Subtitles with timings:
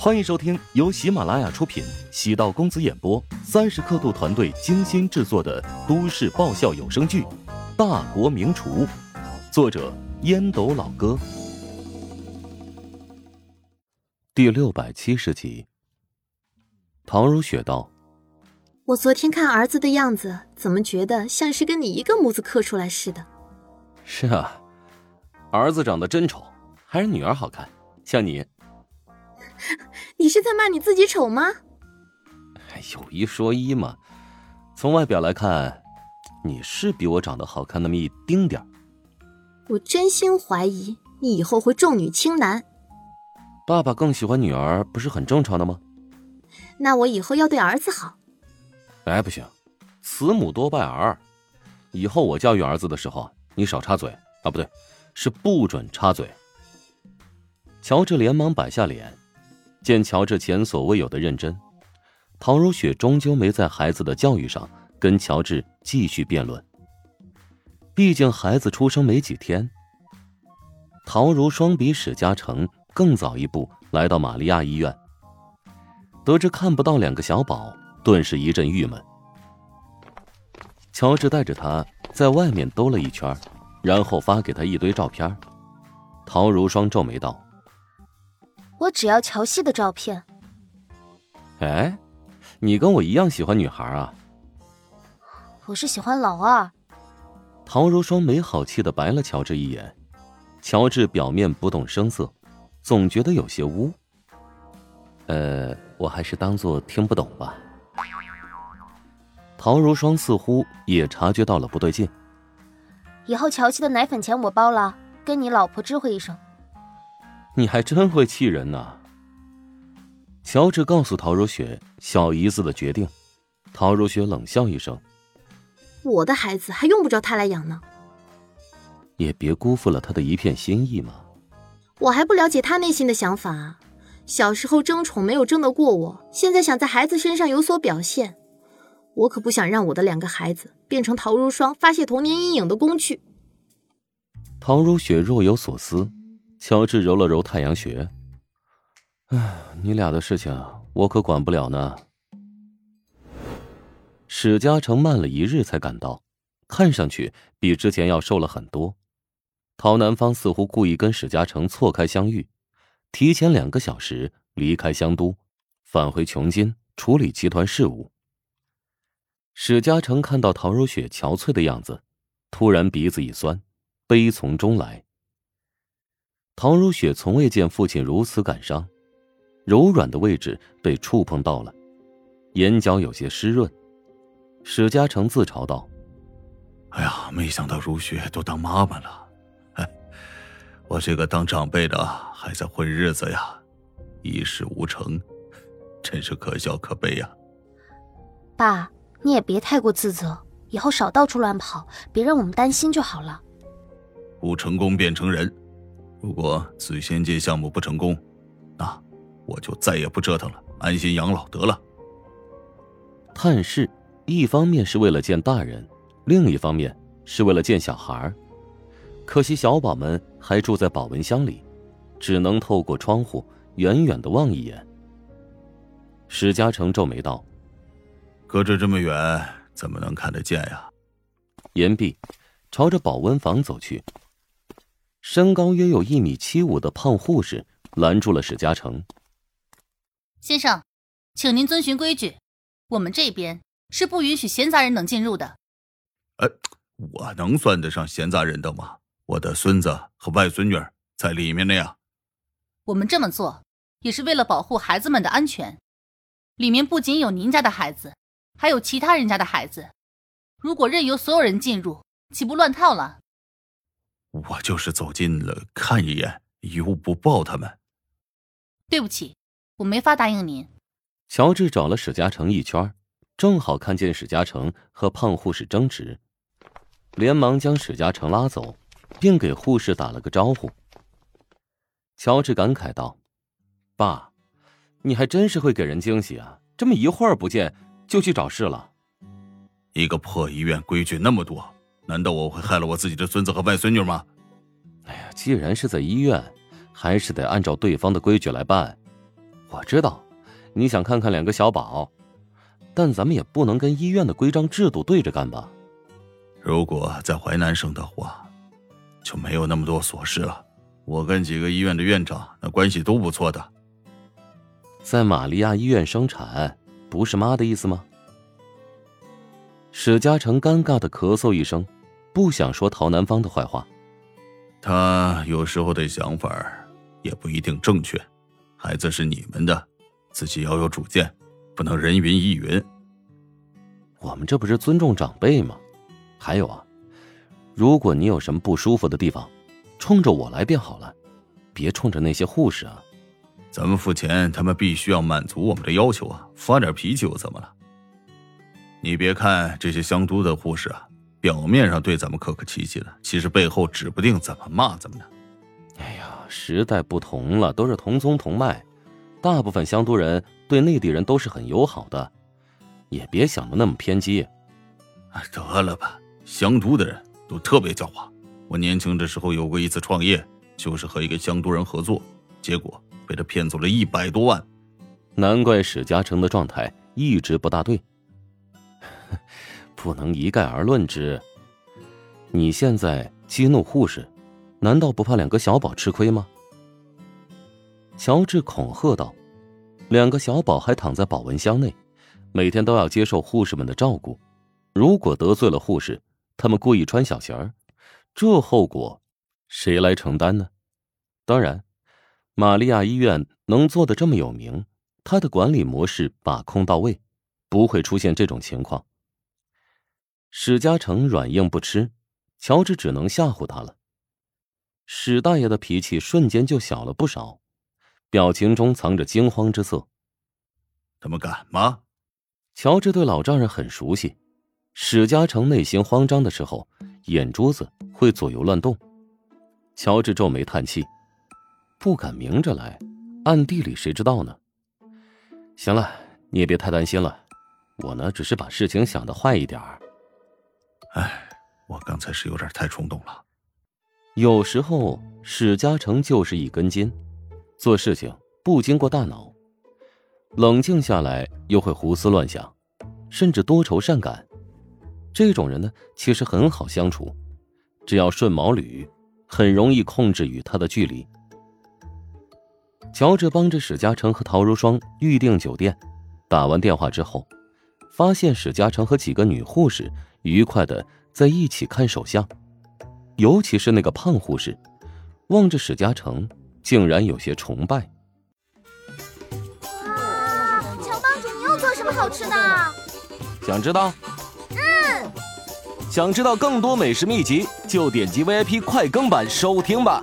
[0.00, 7.22] 欢迎收听由喜马拉雅出品、喜道公子演播、三十刻度团队精心制作的都市爆笑有声剧
[7.76, 8.86] 《大国名厨》，
[9.52, 9.92] 作者
[10.22, 11.18] 烟斗老哥，
[14.36, 15.66] 第六百七十集。
[17.04, 17.90] 唐如雪道
[18.86, 23.26] ：“我昨天看儿子的样子，怎么觉得像是跟你一个模子刻出来似的
[24.06, 24.60] ？”“是啊，
[25.50, 26.44] 儿子长得真丑，
[26.86, 27.68] 还是女儿好看，
[28.04, 28.46] 像你。”
[30.18, 31.46] 你是在骂你自己丑吗？
[32.94, 33.96] 有一说一嘛，
[34.76, 35.82] 从外表来看，
[36.44, 38.66] 你是比我长得好看那么一丁点儿。
[39.68, 42.64] 我真心怀疑你以后会重女轻男。
[43.66, 45.78] 爸爸更喜欢女儿，不是很正常的吗？
[46.78, 48.16] 那我以后要对儿子好。
[49.04, 49.44] 哎，不行，
[50.02, 51.18] 慈母多败儿。
[51.90, 54.10] 以后我教育儿子的时候，你少插嘴
[54.42, 54.68] 啊，不对，
[55.14, 56.30] 是不准插嘴。
[57.82, 59.17] 乔治连忙摆下脸。
[59.88, 61.58] 见乔治前所未有的认真，
[62.38, 66.62] 陶如雪终究没在孩子的教育上跟乔治继续辩论。
[67.94, 69.66] 毕竟孩子出生没几天。
[71.06, 74.94] 陶如双比史嘉诚更早一步来到玛利亚医院，
[76.22, 79.02] 得知看不到两个小宝，顿时一阵郁闷。
[80.92, 83.34] 乔治带着他在外面兜了一圈，
[83.82, 85.34] 然后发给他一堆照片。
[86.26, 87.42] 陶如霜皱眉道。
[88.78, 90.22] 我只要乔西的照片。
[91.60, 91.96] 哎，
[92.60, 94.14] 你跟我一样喜欢女孩啊？
[95.66, 96.70] 我是喜欢老二。
[97.66, 99.94] 陶如霜没好气的白了乔治一眼，
[100.62, 102.32] 乔治表面不动声色，
[102.82, 103.92] 总觉得有些污。
[105.26, 107.54] 呃，我还是当做听不懂吧。
[109.58, 112.08] 陶如霜似乎也察觉到了不对劲。
[113.26, 116.34] 以后乔西的奶粉钱我包了，跟你老婆知会一声。
[117.58, 118.92] 你还真会气人呐！
[120.44, 123.08] 乔治告诉陶如雪小姨子的决定，
[123.72, 124.96] 陶如雪冷笑一声
[126.04, 127.80] ：“我的孩子还用不着他来养呢。”
[129.18, 131.14] 也别辜负了他的一片心意嘛。
[131.98, 133.80] 我还不了解他内心的想法。
[134.24, 138.36] 小时候争宠没有争得过我，现在想在孩子身上有所表现，
[139.14, 143.20] 我可不想让我的两个孩子变成陶如霜发泄童年阴影的工具。
[144.60, 146.08] 陶如雪若有所思。
[146.58, 148.08] 乔治揉了揉太阳穴。
[149.26, 150.52] 唉，你俩的事情
[150.92, 151.96] 我可管不了呢。
[154.26, 156.22] 史嘉诚慢了一日才赶到，
[156.66, 158.94] 看上去比之前要瘦了很多。
[159.76, 162.48] 陶南方似乎故意跟史嘉诚错开相遇，
[163.12, 165.36] 提前两个小时离开香都，
[165.84, 168.10] 返回琼金处理集团事务。
[169.54, 172.02] 史嘉诚看到陶如雪憔悴的样子，
[172.50, 173.60] 突然鼻子一酸，
[174.06, 175.04] 悲从中来。
[176.60, 178.84] 陶如雪从未见父亲如此感伤，
[179.64, 181.72] 柔软的位置被触碰到了，
[182.54, 183.72] 眼角有些湿润。
[184.64, 185.88] 史嘉诚自嘲道
[186.90, 189.28] ：“哎呀，没想到如雪都当妈妈了，
[189.74, 189.88] 哎，
[190.88, 192.04] 我这个当长辈的
[192.34, 193.56] 还在混日子呀，
[194.22, 195.16] 一事无成，
[196.02, 197.30] 真是可笑可悲呀。”
[198.58, 198.90] 爸，
[199.22, 200.36] 你也别太过自责，
[200.70, 203.40] 以后少到处乱跑，别让我们担心就好了。
[204.40, 205.54] 不成功便成仁。
[206.20, 208.16] 如果紫仙界项目不成功，
[208.76, 209.02] 那
[209.46, 211.80] 我就再也不折腾了，安心养老得了。
[213.34, 213.88] 探视，
[214.26, 215.86] 一方面是为了见大人，
[216.26, 218.32] 另一方面是为了见小孩
[219.24, 221.62] 可惜小宝们还住在保温箱里，
[222.18, 223.44] 只能透过窗户
[223.76, 224.84] 远远的望一眼。
[226.26, 227.44] 史嘉诚皱眉道
[228.46, 229.40] ：“隔着这么远，
[229.72, 230.90] 怎么能看得见呀？”
[231.74, 232.18] 言毕，
[232.72, 234.02] 朝着保温房走去。
[235.20, 239.04] 身高约有一米七五的胖护士拦住了史嘉诚。
[240.40, 240.82] 先生，
[241.34, 242.36] 请您遵循规矩，
[242.88, 245.58] 我们这边是不允许闲杂人等进入的。
[246.36, 246.48] 呃，
[246.96, 248.98] 我能算得上闲杂人等吗？
[249.26, 250.74] 我的孙子和外孙女
[251.16, 251.96] 在里面呢呀。
[252.84, 253.62] 我们这么做
[254.00, 255.76] 也是为了保护孩子们的安全。
[256.56, 258.16] 里面不仅有您家的孩子，
[258.58, 259.90] 还有其他人家的孩子。
[260.56, 262.02] 如果任由所有人进入，
[262.34, 263.18] 岂不乱套了？
[264.48, 267.78] 我就是走近了看一眼，一物不抱他们。
[268.88, 269.36] 对不起，
[269.76, 270.66] 我没法答应您。
[271.28, 272.94] 乔治找了史嘉诚一圈，
[273.36, 276.18] 正好看见史嘉诚和胖护士争执，
[277.14, 278.76] 连忙将史嘉诚拉走，
[279.20, 280.70] 并给护士打了个招呼。
[282.16, 283.18] 乔治感慨道
[283.94, 284.32] ：“爸，
[285.02, 286.58] 你还真是会给人惊喜啊！
[286.76, 287.74] 这么一会儿不见，
[288.06, 288.90] 就去找事了。
[289.92, 291.72] 一个破医院，规矩那么多。”
[292.08, 294.24] 难道我会害了我自己的孙子和外孙女吗？
[295.04, 296.42] 哎呀，既然是在医院，
[296.90, 298.96] 还是得按照对方的规矩来办。
[299.68, 300.24] 我知道，
[300.72, 302.10] 你想看看两个小宝，
[302.94, 305.68] 但咱们也不能跟医院的规章制度对着干吧？
[306.62, 308.42] 如果在淮南生的话，
[309.22, 310.64] 就没有那么多琐事了。
[311.04, 313.62] 我跟几个医院的院长那关系都不错的。
[315.02, 316.74] 在玛利亚医院生产，
[317.10, 318.02] 不是妈的意思吗？
[319.92, 321.84] 史嘉诚尴尬的咳嗽一声，
[322.32, 323.86] 不想说陶南方的坏话。
[324.80, 326.64] 他有时候的想法
[327.22, 328.20] 也不一定正确。
[328.76, 329.88] 孩子是你们的，
[330.30, 331.28] 自己要有主见，
[331.74, 332.82] 不能人云亦云。
[334.20, 335.76] 我们这不是尊重长辈吗？
[336.38, 336.84] 还有啊，
[337.74, 339.48] 如果你有什么不舒服的地方，
[339.98, 341.12] 冲着我来便好了，
[341.72, 343.02] 别冲着那些护士啊。
[343.70, 346.46] 咱们付钱，他们必须要满足我们的要求啊！
[346.54, 347.72] 发点脾气又怎么了？
[349.00, 351.07] 你别看这些香都的护士啊，
[351.40, 355.24] 表面上对咱们客客气气的，其实背后指不定怎么骂咱们呢。
[355.98, 358.82] 哎呀，时代不同了，都是同宗同脉，
[359.40, 362.30] 大部分香都人对内地人都是很友好的，
[363.08, 364.46] 也别想的那么偏激。
[365.52, 368.28] 得了吧，香都的人都特别狡猾。
[368.66, 370.44] 我年轻的时候有过一次创业，
[370.76, 372.20] 就是和一个香都人合作，
[372.60, 374.62] 结果被他骗走了一百多万。
[375.34, 378.00] 难怪史嘉诚的状态一直不大对。
[380.00, 381.40] 不能一概而论之。
[382.52, 384.26] 你现在激怒护士，
[384.78, 386.46] 难道不怕两个小宝吃亏吗？
[388.16, 389.34] 乔治恐吓道
[390.08, 391.92] ：“两个小宝还躺在保温箱内，
[392.52, 394.38] 每天都要接受护士们的照顾。
[394.94, 396.22] 如果得罪了护士，
[396.56, 397.72] 他们故意穿小鞋儿，
[398.34, 399.20] 这后果
[399.66, 400.68] 谁来承担呢？
[401.44, 401.82] 当然，
[402.54, 404.84] 玛利亚医院能做的这么有名，
[405.24, 407.20] 他的管理模式把控到位，
[407.68, 409.04] 不会出现这种情况。”
[410.50, 412.10] 史嘉诚软硬不吃，
[412.58, 413.96] 乔治只能吓唬他了。
[415.04, 417.60] 史大爷的脾气瞬间就小了不少，
[418.30, 420.06] 表情中藏着惊慌之色。
[421.20, 422.00] 他们敢吗？
[422.74, 424.36] 乔治对老丈人很熟悉，
[424.94, 426.88] 史嘉诚内心慌张的时候，
[427.26, 428.96] 眼珠子会左右乱动。
[429.96, 431.04] 乔治皱眉叹气，
[431.98, 432.98] 不敢明着来，
[433.44, 434.56] 暗地里谁知道呢？
[435.76, 436.10] 行了，
[436.50, 437.38] 你也别太担心了，
[437.98, 440.00] 我呢只是把事情想的坏一点儿。
[441.14, 441.48] 哎，
[441.86, 443.42] 我刚才是有点太冲动了。
[444.34, 447.10] 有时候史嘉诚就是一根筋，
[447.78, 448.32] 做事情
[448.62, 449.50] 不经过大脑，
[450.56, 452.72] 冷静下来又会胡思乱想，
[453.30, 454.46] 甚至多愁善感。
[455.32, 457.34] 这种人呢，其实很好相处，
[458.06, 459.08] 只要顺毛捋，
[459.46, 461.26] 很容易控制与他的距离。
[463.14, 465.98] 乔治帮着史嘉诚和陶如霜预订酒店，
[466.48, 467.48] 打完电话之后，
[468.12, 470.12] 发现史嘉诚和几个女护士。
[470.42, 472.46] 愉快的在一起看手相，
[473.36, 474.76] 尤其是那个胖护士，
[475.48, 476.48] 望着史嘉诚，
[476.82, 477.96] 竟然有些崇拜。
[480.06, 482.56] 哇，乔帮主，你又做什么好吃的？
[483.66, 484.12] 想知道？
[484.70, 485.30] 嗯。
[486.10, 490.22] 想知道更多美食秘籍，就点击 VIP 快更版收听吧。